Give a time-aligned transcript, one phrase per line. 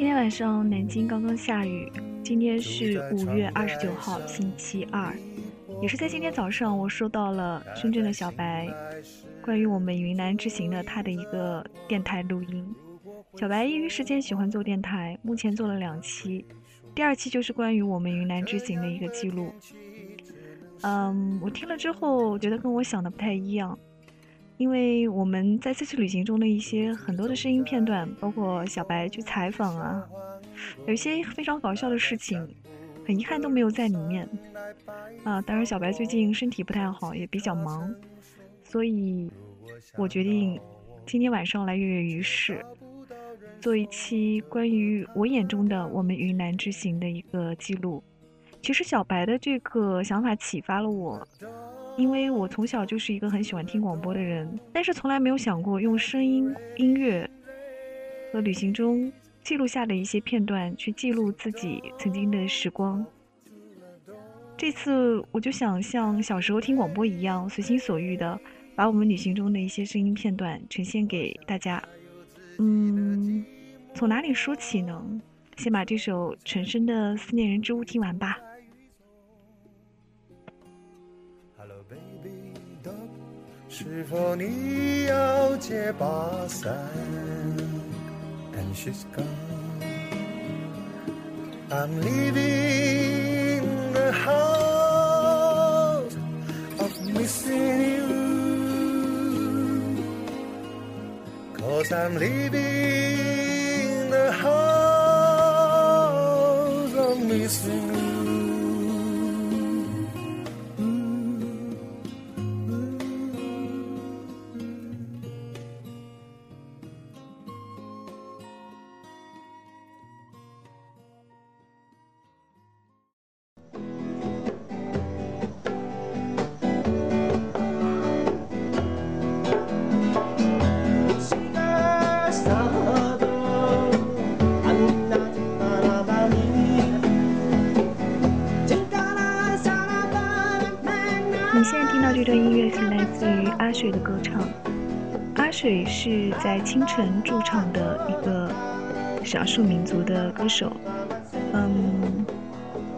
[0.00, 1.92] 今天晚上南京刚刚下雨。
[2.24, 5.14] 今天是五月二十九号，星期二，
[5.82, 8.66] 也是在今天早上，我收到了深圳的小白
[9.42, 12.66] 关于我们云南之行的他的一个电台录音。
[13.38, 16.46] 小白业余时间喜欢做电台，目前做了两期，
[16.94, 19.52] 第二期就是关于我们云南之行的一个记录。
[20.80, 23.78] 嗯，我听了之后觉得跟我想的不太一样。
[24.60, 30.06] 因为我们在这次旅行中的一些很多的声音片段，包括小白去采访啊，
[30.86, 32.46] 有一些非常搞笑的事情，
[33.06, 34.28] 很遗憾都没有在里面。
[35.24, 37.90] 啊，当然小白最近身体不太好，也比较忙，
[38.62, 39.30] 所以
[39.96, 40.60] 我决定
[41.06, 42.62] 今天晚上来跃跃欲试，
[43.62, 48.04] 做一期关于我眼中的我们云南之行的一个记录。
[48.60, 51.26] 其实小白的这个想法启发了我。
[52.00, 57.28] 因为我从小就是一个很喜欢听广播的人，但是从来没有想过用声音、音乐
[58.32, 59.12] 和旅行中
[59.44, 63.04] 记录下的一些片段去记录自己曾经的时光。
[64.56, 68.40] 这次我就想像小时候听广播一样，随心所欲的
[68.74, 71.82] 把我们旅行中的一些声音片段呈现给大家。
[72.58, 73.44] 嗯，
[73.94, 75.20] 从哪里说起呢？
[75.58, 78.38] 先把这首陈升的《思念人之屋》听完吧。
[83.79, 86.73] 是否你要借把伞？
[88.57, 89.25] And she's gone.
[91.69, 93.61] I'm leaving
[93.93, 96.15] the house
[96.79, 98.07] of missing you.
[101.57, 104.53] Cause I'm leaving the house
[106.93, 107.88] of missing you.
[143.90, 144.40] 水的歌唱。
[145.34, 148.50] 阿水是在清晨驻唱的一个
[149.24, 150.72] 少数民族的歌手。
[151.52, 152.24] 嗯，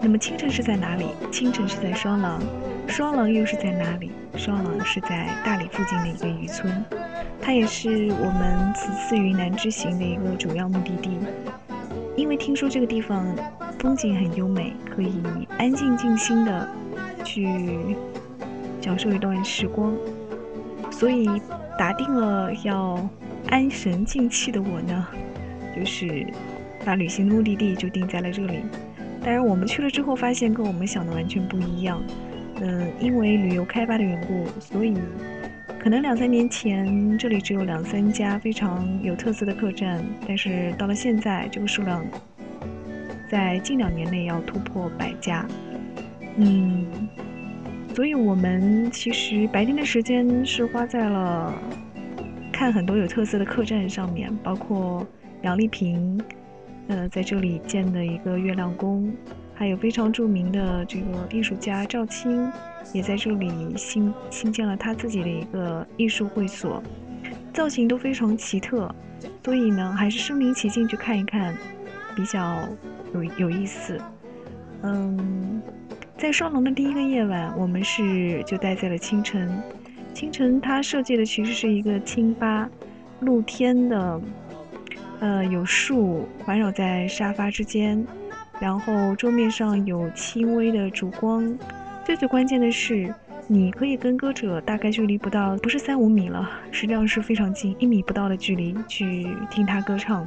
[0.02, 1.06] 那么清晨是在哪里？
[1.30, 2.40] 清晨是在双廊，
[2.86, 4.10] 双廊又是在哪里？
[4.36, 6.84] 双廊是在大理附近的一个渔村，
[7.40, 11.10] 它也是我们此次云南之行的一个主要目的地。
[12.16, 13.24] 因为听说这个地方
[13.78, 15.22] 风景很优美，可以
[15.58, 16.68] 安静静心的
[17.24, 17.96] 去。
[18.84, 19.94] 享受一段时光，
[21.02, 21.28] 所以
[21.76, 22.96] 打定了要
[23.48, 25.04] 安神静气的我呢，
[25.74, 26.24] 就是
[26.84, 28.60] 把旅行目的地就定在了这里。
[29.20, 32.00] 当然，我们去了之后发现跟我们想的完全不一样。
[32.60, 34.96] 嗯，因为旅游开发的缘故，所以
[35.76, 42.06] 可能两三年前这里只有两三家非常有特色的客栈，但是到了现在，这个数量
[43.28, 45.44] 在近两年内要突破百家。
[46.36, 46.86] 嗯。
[47.94, 51.52] 所以，我们其实白天的时间是花在了
[52.50, 55.06] 看很多有特色的客栈上面，包括
[55.42, 56.18] 杨丽萍，
[56.88, 59.12] 呃，在这里建的一个月亮宫，
[59.54, 62.50] 还有非常著名的这个艺术家赵青，
[62.94, 66.82] 也在这里新新建了他自己的一个艺术会所，
[67.52, 68.92] 造型都非常奇特，
[69.44, 71.54] 所以呢，还是身临其境去看一看，
[72.16, 72.66] 比较
[73.12, 74.00] 有有意思，
[74.82, 75.60] 嗯。
[76.22, 79.60] 在双龙的第一个夜晚，我们是就待在了清晨。
[80.14, 82.70] 清晨，它设计的其实是一个清吧，
[83.18, 84.20] 露天的，
[85.18, 88.06] 呃，有树环绕在沙发之间，
[88.60, 91.58] 然后桌面上有轻微的烛光。
[92.04, 93.12] 最最关键的是，
[93.48, 100.24] 你可以跟歌者大概距离不到，不是三五米了，实际上是非常近，一米不到的距离去听他歌唱。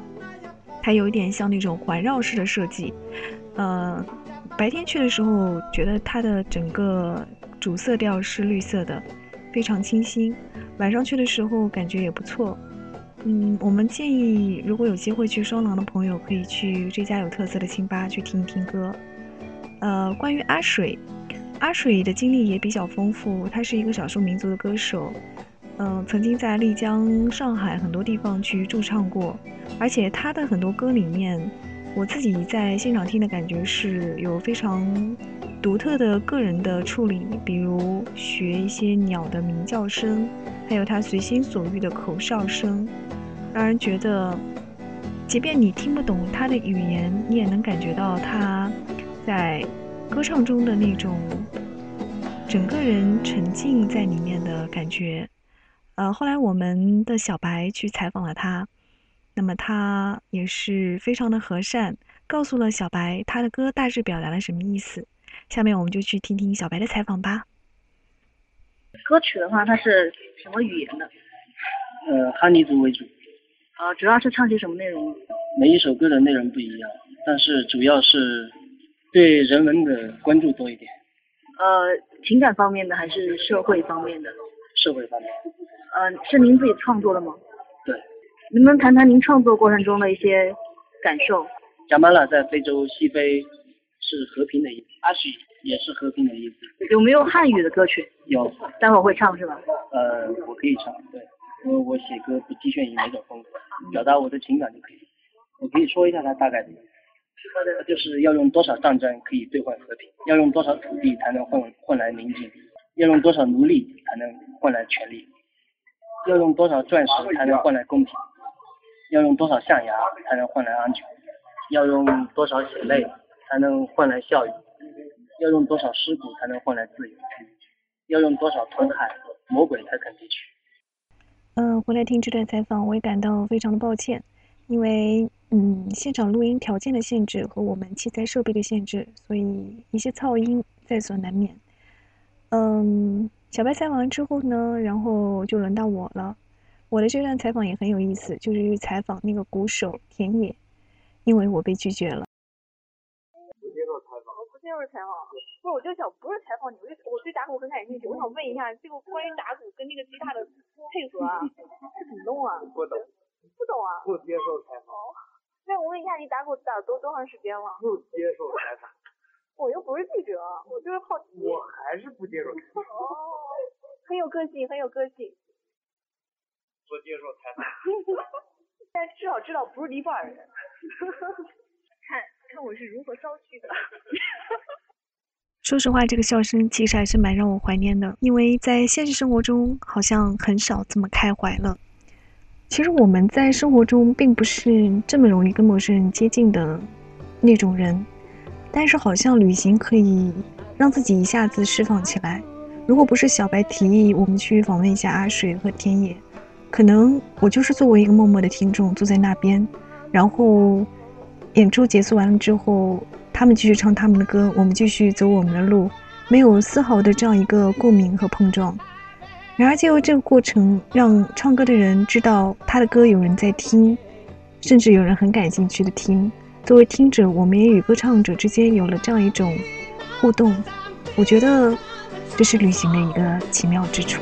[0.83, 2.94] 它有一点像那种环绕式的设计，
[3.56, 4.06] 呃。
[4.57, 7.28] 白天去的时候，觉得它的整个
[7.60, 9.04] 主色调是绿色的，
[9.54, 10.34] 非常清新。
[10.78, 12.57] 晚上去的时候，感觉也不错。
[13.25, 18.96] 嗯，我们建议如果有机会去双廊的朋友，可以去这家有特色的清吧去听一听歌。
[19.81, 20.98] 呃，关于阿水，
[21.60, 25.12] 阿水的经历也比较丰富，他是一个少数民族的歌手。
[25.80, 29.38] 嗯，曾经在丽江、上海很多地方去驻唱过，
[29.80, 31.51] 而且他的很多歌里面。
[31.95, 35.15] 我自己在现场听的感觉是有非常
[35.62, 40.27] 独特的个人的处理，比如学一些鸟的鸣叫声，
[40.68, 42.86] 还有他随心所欲的口哨声，
[43.53, 44.38] 让人觉得
[45.25, 48.69] 即便你听不懂他的语言，你也能感觉到他
[49.25, 49.65] 在
[50.09, 51.18] 歌唱中的那种
[52.45, 55.30] 整个人沉浸在里面的感觉。
[55.95, 58.68] 呃，后来我们的小白去采访了他，
[59.36, 65.06] 那么他也是非常的和善，告诉了小白他的歌大致表达了什么意思。
[65.50, 67.44] 下面我们就去听听小白的采访吧。
[69.04, 70.12] 歌曲的话，它是
[70.42, 71.06] 什么语言的？
[72.08, 73.04] 呃，哈尼族为主。
[73.76, 75.14] 啊，主要是唱些什么内容？
[75.60, 76.90] 每一首歌的内容不一样，
[77.28, 78.50] 但是主要是
[79.12, 80.90] 对人文的关注多一点。
[81.60, 84.30] 呃，情感方面的还是社会方面的？
[84.82, 85.30] 社会方面。
[85.94, 87.34] 呃，是您自己创作的吗？
[88.50, 88.56] 对。
[88.56, 90.53] 能不能谈谈您创作过程中的一些
[91.03, 91.45] 感受？
[91.88, 93.42] 贾马拉在非洲西非
[94.00, 95.30] 是和平的意思，阿许
[95.63, 96.56] 也是和平的意思。
[96.89, 98.03] 有没有汉语的歌曲？
[98.25, 98.51] 有。
[98.80, 99.59] 待会儿会唱是吧？
[99.92, 101.21] 呃，我可以唱，对。
[101.65, 103.50] 因为我写歌不局限于哪种风格，
[103.92, 105.00] 表达我的情感就可以。
[105.59, 106.81] 我可以说一下它大概的意思。
[107.65, 110.09] 的，就是要用多少战争可以兑换和平？
[110.27, 112.51] 要用多少土地才能换换来宁静？
[112.95, 115.27] 要用多少奴隶才能换来权利？
[116.27, 118.13] 要用多少钻石才能换来公平？
[119.12, 119.94] 要用多少象牙
[120.30, 121.06] 才能换来安全？
[121.72, 122.06] 要用
[122.36, 123.06] 多少血泪
[123.50, 124.50] 才能换来笑语？
[125.42, 127.16] 要用多少尸骨才能换来自由？
[128.07, 129.10] 要用多少吞海
[129.50, 130.38] 魔鬼才肯离去？
[131.56, 134.24] 嗯，回来听这段采访，我也感到非常的抱歉，
[134.68, 141.56] 因为嗯，现场录音条件的限制和我们器材设备的限制，所以一些噪音在所难免。
[142.50, 146.36] 嗯，小白采访完之后呢，然后就轮到我了。
[146.90, 150.56] 我的这段采访也很有意思，就是采访那个鼓手田野，
[151.24, 152.26] 因为我被拒绝了。
[153.60, 155.10] 不接受采访，我不接受采访。
[155.28, 160.48] 不是，我就想，不是采访你，我就我对打鼓很感兴趣，我想问一下，这个关于打鼓跟那个吉他的。
[160.94, 162.60] 配合啊，是怎么弄啊？
[162.76, 163.00] 不懂，
[163.58, 164.04] 不懂啊？
[164.04, 164.94] 不接受采访。
[165.66, 167.78] 那我问一下，你打鼓打多多长时间了？
[167.80, 168.90] 不接受采访。
[169.58, 170.40] 我又不是记者，
[170.70, 171.42] 我就是好奇。
[171.42, 172.84] 我还是不接受采访。
[172.84, 173.18] 哦，
[174.08, 175.34] 很有个性，很有个性。
[176.88, 177.66] 不接受采访。
[178.94, 180.38] 但至少知道不是尼泊尔人。
[182.08, 182.22] 看
[182.54, 183.68] 看我是如何骚去的。
[185.64, 191.78] 说实话，这个笑声其实还是蛮让我怀念的，因为在现实生活中好像很少这么开怀了。
[192.70, 196.80] 其实我们在生活中并不是这么容易跟陌生人接近的
[197.42, 198.06] 那种人，
[198.72, 200.32] 但是好像旅行可以
[200.78, 202.42] 让自己一下子释放起来。
[202.88, 206.16] 如果不是小白提议我们去访问一下阿水和田野，
[206.75, 209.66] 可能我就是作为一个默默的听众坐在那边，
[210.12, 210.86] 然后
[211.54, 213.01] 演出结束完了之后。
[213.31, 215.89] 他们继续唱他们的歌，我们继续走我们的路，
[216.30, 218.77] 没有丝毫的这样一个共鸣和碰撞。
[219.57, 223.98] 然而，借由这个过程，让唱歌的人知道他的歌有人在听，
[224.62, 226.31] 甚至有人很感兴趣的听。
[226.66, 229.54] 作为听者，我们也与歌唱者之间有了这样一种
[230.22, 230.56] 互动。
[231.16, 231.77] 我觉得
[232.38, 234.22] 这是旅行的一个奇妙之处。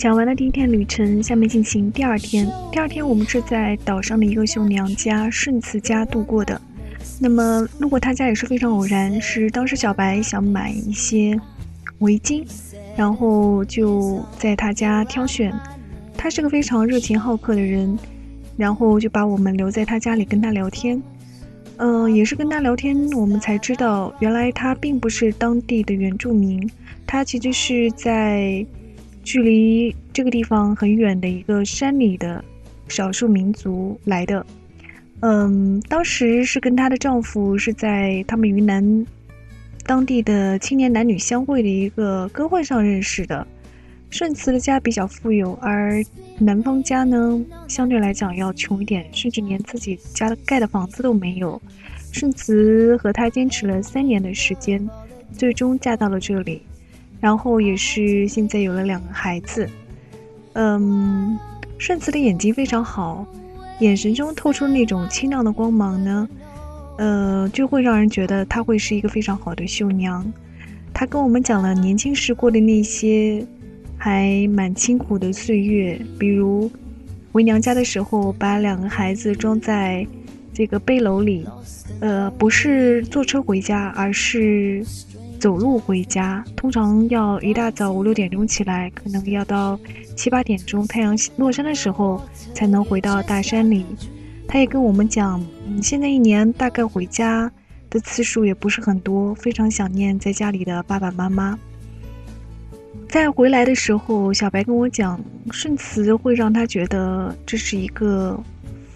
[0.00, 2.50] 讲完了第一天旅程，下面进行第二天。
[2.72, 6.58] 第二天我们是在岛上的一个兄娘家顺慈家度过的。
[7.20, 11.38] 那么路过他家也是非常偶然，是当时小白想买一些
[11.98, 12.46] 围巾，
[12.96, 15.52] 然后就在他家挑选。
[16.16, 17.98] 他是个非常热情好客的人，
[18.56, 21.02] 然后就把我们留在他家里跟他聊天。
[21.76, 26.70] 嗯，也是跟他聊天，我们才知道原来他并不是当地的原住民，
[27.06, 28.64] 他其实是在。
[29.22, 32.44] 距离这个地方很远的一个山里的
[32.88, 34.44] 少数民族来的，
[35.20, 39.06] 嗯，当时是跟她的丈夫是在他们云南
[39.84, 43.46] 当地的青年男女相会的一个歌会上认识的。
[44.08, 46.02] 顺慈的家比较富有，而
[46.36, 51.62] 男方家呢，相对来讲要穷一点，甚至连自己家盖的房子都没有。
[52.10, 54.84] 顺慈和他坚持了三年的时间，
[55.32, 56.60] 最终嫁到了这里，
[57.20, 59.68] 然后也是现在有了两个孩子。
[60.54, 61.38] 嗯，
[61.78, 63.26] 顺慈的眼睛非常好，
[63.80, 66.28] 眼神中透出那种清亮的光芒呢，
[66.98, 70.24] 呃，就会让人觉得她会是一个非常好的绣娘。
[70.92, 73.46] 她跟我们讲了年轻时过的那些。
[74.02, 76.70] 还蛮清苦的岁月，比如
[77.32, 80.06] 回娘家的时候，把两个孩子装在
[80.54, 81.46] 这个背篓里，
[82.00, 84.82] 呃，不是坐车回家，而是
[85.40, 86.44] 走路回家。
[86.54, 89.80] 通常要一大早五六点钟起来，可能要到
[90.14, 92.22] 七八点钟太阳落山的时候
[92.54, 93.84] 才能回到大山里。
[94.46, 95.44] 他也跟我们讲，
[95.82, 97.50] 现在一年大概回家
[97.88, 101.58] 的次数也不是很多，非常想念在家里的爸爸妈妈。
[103.08, 105.20] 在回来的时候，小白跟我讲，
[105.50, 108.40] 顺慈会让他觉得这是一个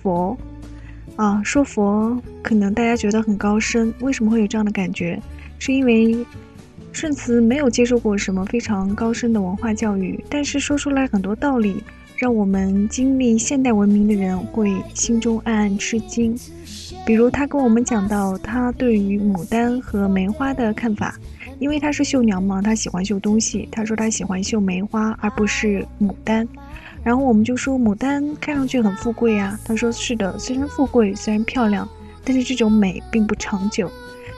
[0.02, 0.36] 佛，
[1.16, 5.20] 啊，说佛可能大家觉得很高深，为什么会有这样的感觉？
[5.64, 6.14] 是因为
[6.92, 11.82] 顺慈没有接受过什么非常高深的文化教育，但是说出来很多道理，
[12.18, 16.38] 让我们经历现代文明的人会心中暗暗吃惊。
[17.06, 21.18] 比如他跟我们讲到他对于牡丹和梅花的看法。
[21.60, 23.66] 因为他是绣娘嘛，他喜欢绣东西。
[23.72, 26.46] 他说他喜欢绣梅花，而不是牡丹。
[27.02, 29.58] 然后我们就说牡丹看上去很富贵啊。
[29.64, 31.88] 他说是的，虽然富贵，虽然漂亮，
[32.22, 33.90] 但是这种美并不长久。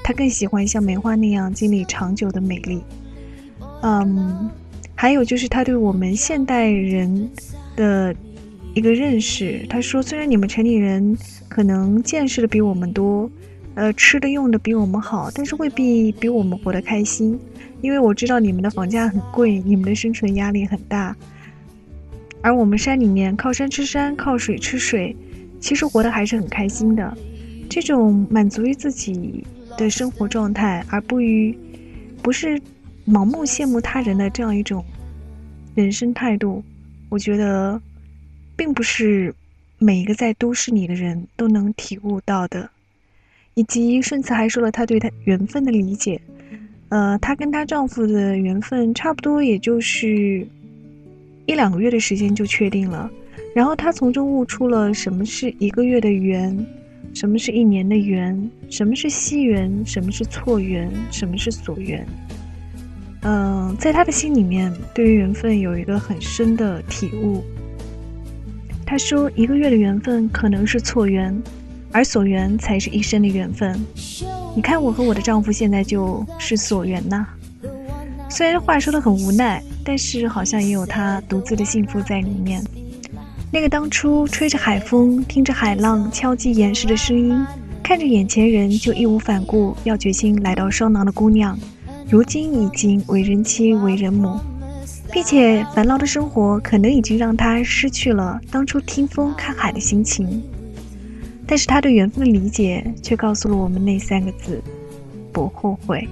[0.06, 2.80] 他更喜欢像梅花那样经历长久的美丽。
[3.82, 4.48] 嗯，
[4.94, 7.28] 还有就是他对我们现代人
[7.74, 8.14] 的
[8.72, 9.66] 一个认识。
[9.68, 13.28] 他说，虽然你们城里人可能见识的比我们多。
[13.74, 17.36] 呃，吃的用的比我们好，但是未必比我们活得开心，
[17.80, 21.16] 因为我知道你们的房价很贵，你们的生存压力很大，
[22.40, 25.16] 而我们山里面靠山吃山，靠水吃水，
[25.58, 27.12] 其实活得还是很开心的。
[27.68, 29.44] 这种满足于自己
[29.76, 31.56] 的生活状态，而不于
[32.22, 32.60] 不是
[33.06, 34.84] 盲目羡慕他人的这样一种
[35.74, 36.62] 人生态度，
[37.08, 37.80] 我觉得
[38.56, 39.34] 并不是
[39.78, 42.68] 每一个在都市里的人都能体悟到的。
[43.54, 46.20] 以及顺慈还说了她对她缘分的理解，
[46.90, 50.46] 呃，她跟她丈夫的缘分差不多，也就是
[51.46, 53.10] 一两个月的时间就确定了。
[53.54, 56.66] 然后她从中悟出了什么是一个月的缘，
[57.16, 62.06] 什么是一年的缘，什么是惜缘，什么是错缘，什么是所缘。
[63.22, 67.42] 嗯，在他的心里面，对于缘分有一个很深的体悟。
[68.84, 71.34] 他说，一个月的缘分可能是错缘。
[71.90, 73.74] 而所缘才是一生的缘分。
[74.54, 77.26] 你看，我和我的丈夫现在就是所缘呐。
[78.28, 82.62] 虽然话说的很无奈，但是好像也有他独自的幸福在里面。
[83.52, 87.46] 那个当初吹着海风，听着海浪敲击岩石的声音，
[87.82, 91.58] 看着眼前人就义无反顾要决心来到双廊的姑娘，
[92.10, 94.38] 如今已经为人妻为人母，
[95.12, 100.42] 并且烦劳的生活可能已经让她失去了当初听风看海的心情。
[101.46, 104.60] 但是她对缘分的理解，却告诉了我们那三个字：
[105.32, 106.06] 不后悔。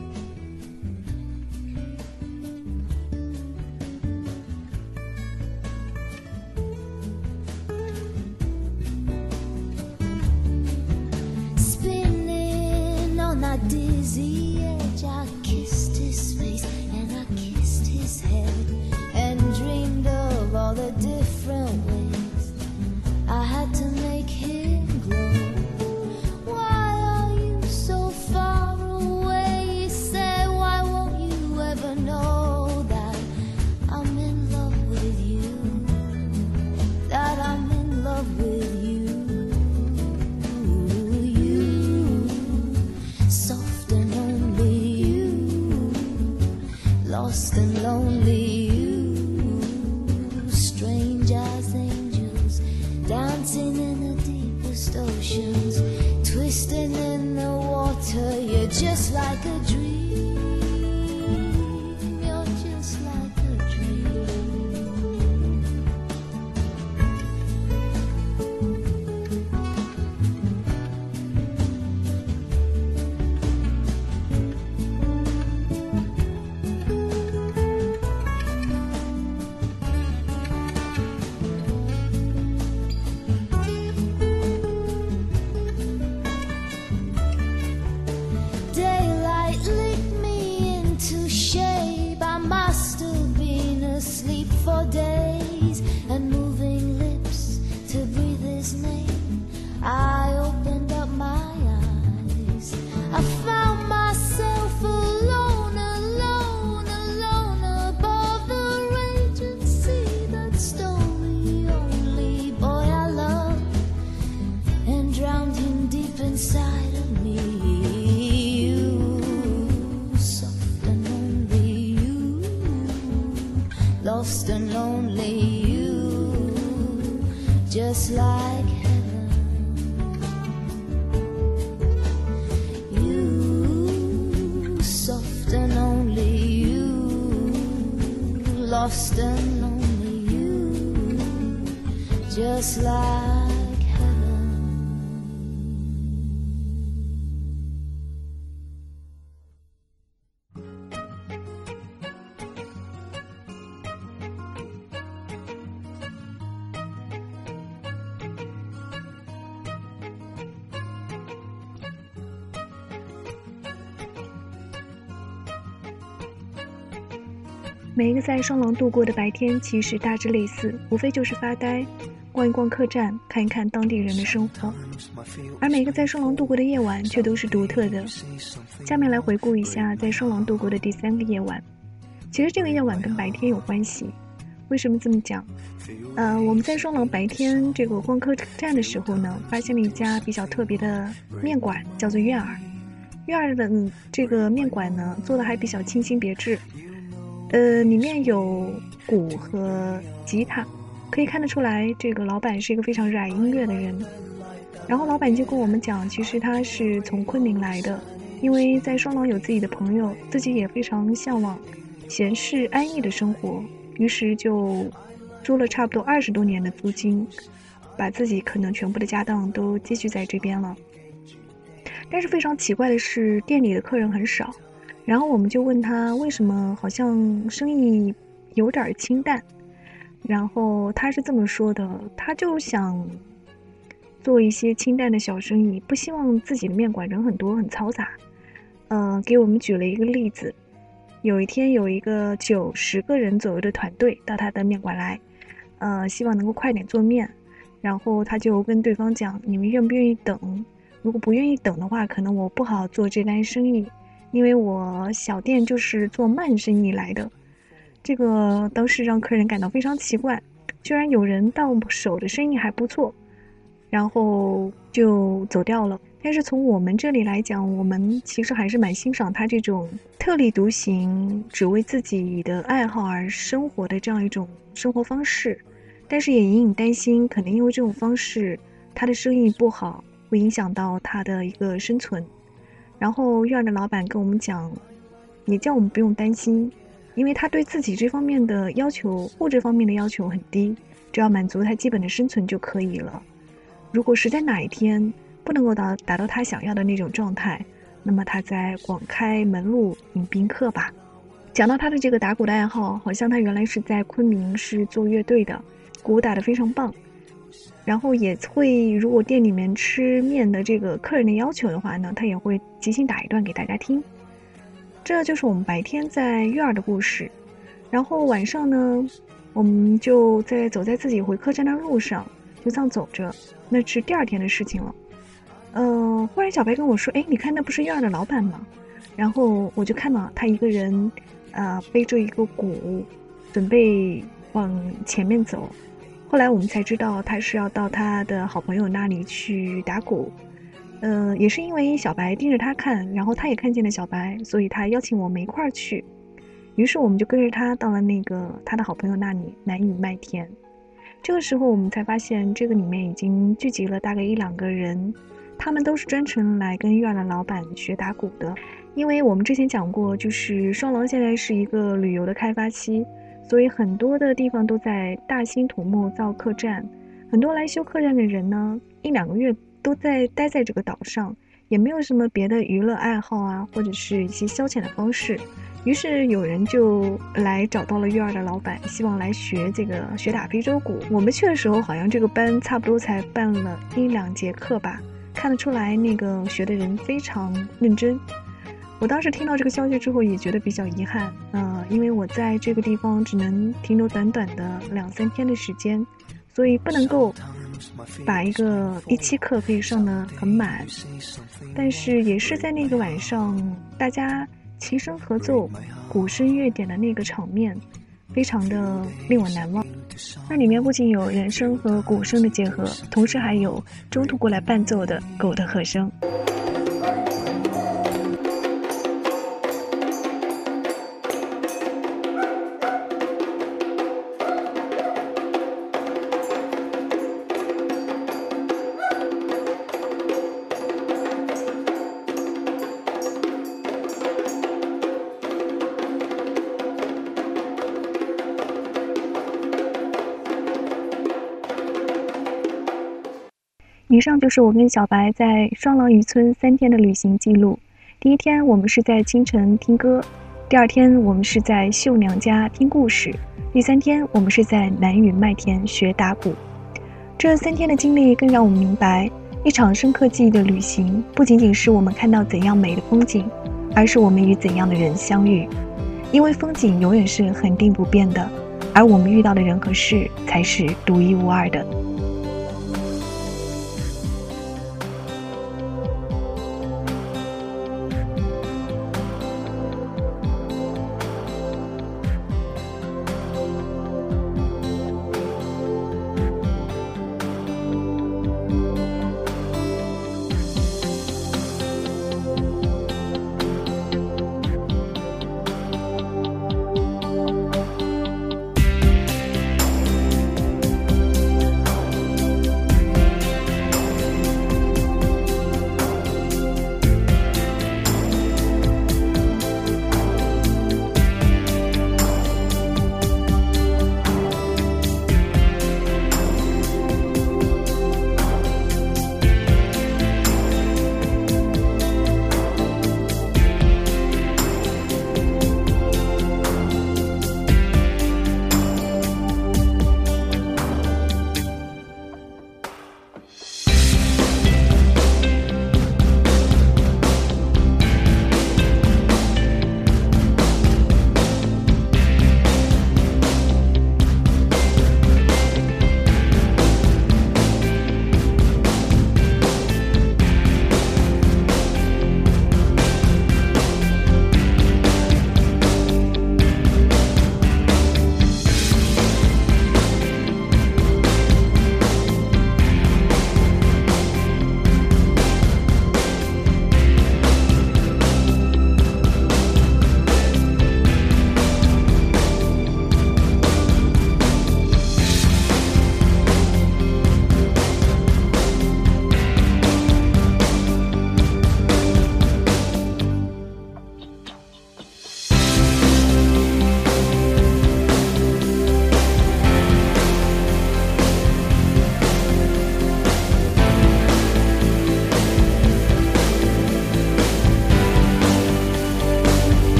[124.25, 125.39] lost and lonely
[125.71, 127.29] you
[127.69, 129.29] just like heaven.
[132.91, 135.75] You soft and
[136.63, 136.87] you
[138.57, 141.69] lost and lonely you
[142.35, 143.44] just like
[168.05, 171.83] 每一个在双廊度过的白天，其实大致类似，无非就是发呆，
[172.33, 174.71] 逛一逛客栈，看一看当地人的生活。
[175.59, 178.05] 而每一个在双廊度过的夜晚，却都是独特的。
[178.85, 181.65] 下面来回顾一下在双廊度过的第三个夜晚。
[182.31, 184.05] 其实这个夜晚跟白天有关系。
[184.69, 185.43] 为什么这么讲？
[186.15, 191.11] 呃，我们在双廊白天这个逛客栈的时候呢，发现了一家比较特别的
[191.43, 192.55] 面馆，叫做悦儿。
[193.25, 196.59] 悦儿的嗯这个面馆呢，做的还比较清新别致。
[197.55, 198.69] 呃，里面有
[199.07, 200.67] 鼓和吉他，
[201.09, 203.97] 可以看得出来，这个老板是一个非常热爱音乐的人。
[204.89, 208.03] 然后老板就跟我们讲，其实他是从昆明来的，
[208.41, 211.57] 因为在双廊有自己的朋友，自己也非常向往
[212.09, 213.63] 闲适安逸的生活，
[213.99, 214.85] 于是就
[215.45, 217.25] 租了差不多二十多年的租金，
[217.97, 220.77] 把自己可能全部的家当都积蓄在这边了。
[222.11, 224.53] 但是非常奇怪的是，店里的客人很少。
[225.05, 228.15] 然后我们就问他为什么好像生意
[228.55, 229.43] 有点清淡，
[230.23, 233.07] 然后他是这么说的，他就想
[234.23, 238.09] 做一些清淡的小生意，不希望自己的面馆人很多很嘈杂。
[238.89, 240.55] 呃，给我们举了一个例子，
[241.21, 245.21] 有一天有一个九十个人左右的团队到他的面馆来，
[245.81, 247.29] 呃，希望能够快点做面，
[247.83, 250.65] 然后他就跟对方讲：“你们愿不愿意等？
[251.03, 253.87] 如果不愿意等的话，可能我不好做这单生意。”
[254.35, 257.31] 因为我小店就是做慢生意来的，
[258.03, 260.43] 这个当时让客人感到非常奇怪，
[260.83, 263.15] 居然有人到手的生意还不错，
[263.89, 266.01] 然后就走掉了。
[266.21, 275.57] 但是从我们这里来讲，我们其实还是蛮欣赏他这种特立独行、只为自己的爱好而生活的这样一种生活方式，
[276.09, 278.59] 但是也隐隐担心，可能因为这种方式，
[278.97, 282.25] 他的生意不好，会影响到他的一个生存。
[282.99, 284.71] 然后院的老板跟我们讲，
[285.47, 286.71] 也叫我们不用担心，
[287.15, 290.75] 因为他对自己这方面的要求，物质方面的要求很低，
[291.13, 293.23] 只要满足他基本的生存就可以了。
[293.93, 295.13] 如果实在哪一天
[295.45, 297.65] 不能够达达到他想要的那种状态，
[298.03, 300.93] 那么他再广开门路迎宾客吧。
[301.53, 305.61] 讲到他的这个打鼓的爱好，好像他原来是在昆明是做乐队的，
[306.03, 306.93] 鼓打得非常棒。
[307.85, 314.03] 然后也会，如果店里面吃面的这个客人的要求的话呢，他也会即兴打一段给大家听。
[315.05, 317.31] 这就是我们白天在院儿的故事。
[317.91, 319.07] 然后晚上呢，
[319.53, 322.27] 我们就在走在自己回客栈的路上，
[322.65, 323.31] 就这样走着，
[323.69, 324.95] 那是第二天的事情了。
[325.73, 328.67] 呃，忽然小白跟我说：“哎，你看那不是院儿的老板吗？”
[329.15, 331.13] 然后我就看到他一个人，
[331.53, 333.05] 呃，背着一个鼓，
[333.53, 335.71] 准备往前面走。
[336.29, 340.33] 后来我们才知道他是要到他的好朋友那里去打鼓，
[341.01, 346.05] 呃，也是因为小白盯着他看，然后他也看见了小白，所以他邀请我们一块儿去。
[346.75, 350.49] 于是我们就跟着他到了那个他的好朋友那里南雨麦田。
[351.23, 355.15] 这个时候我们才发现，这个里面已经聚集了大概一两个人，
[355.57, 358.53] 他们都是专程来跟院的老板学打鼓的。
[358.97, 363.07] 因为我们之前讲过，就是双廊现在是一个旅游的开发期。
[363.49, 366.85] 所以很多的地方都在大兴土木造客栈，
[367.31, 371.37] 很多来修客栈的人呢，一两个月都在待在这个岛上，
[371.69, 375.39] 也没有什么别的娱乐爱好啊，或者是一些消遣的方式。
[375.85, 380.99] 于是有人就来找到了月儿的老板，希望来学这个学打非洲鼓。
[381.11, 384.99] 我们去的时候，好像这个班差不多才办了一两节课吧，
[385.35, 388.19] 看得出来那个学的人非常认真。
[389.05, 396.03] 我当时听到这个消息之后，也觉得比较遗憾，呃，因为我在这个地方只能停留短短的两三天的时间，
[396.55, 397.35] 所以不能够
[398.25, 400.87] 把一个一期课可以上得很满。
[401.75, 403.55] 但是也是在那个晚上，
[403.99, 405.69] 大家齐声合奏、
[406.09, 407.79] 鼓声乐点的那个场面，
[408.33, 409.85] 非常的令我难忘。
[410.49, 416.11] 那里面不仅有人声和鼓声的结合，同时还有中途过来伴奏的狗的和声。
[444.25, 447.79] 上就是我跟小白在双廊渔村三天的旅行记录。
[448.19, 450.19] 第一天，我们是在清晨听歌；
[450.67, 453.31] 第二天，我们是在秀娘家听故事；
[453.71, 456.55] 第三天，我们是在南屿麦田学打鼓。
[457.37, 459.31] 这三天的经历更让我们明白，
[459.63, 463.45] 一场深刻记忆的旅行，不仅仅是我们看到怎样美的风景，
[463.95, 465.69] 而是我们与怎样的人相遇。
[466.33, 468.49] 因为风景永远是恒定不变的，
[468.95, 471.87] 而我们遇到的人和事才是独一无二的。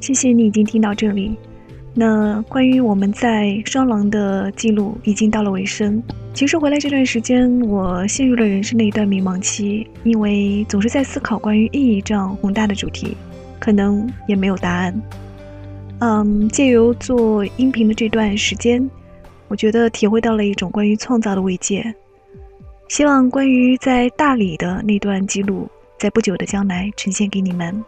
[0.00, 1.36] 谢谢你已经听到这里。
[1.92, 6.02] 那关于我们在双廊的记录已经到了尾声。
[6.32, 13.16] 其实回来这段时间，我陷入了人生的一段迷茫期，因为总是在思考关于意义这样宏大的主题，
[13.58, 15.02] 可能也没有答案。
[15.98, 18.88] 嗯，借由做音频的这段时间，
[19.48, 21.92] 我觉得体会到了一种关于创造的慰藉。
[22.88, 27.84] 希望关于在大理的那段记录，在不久的将来呈现给你们。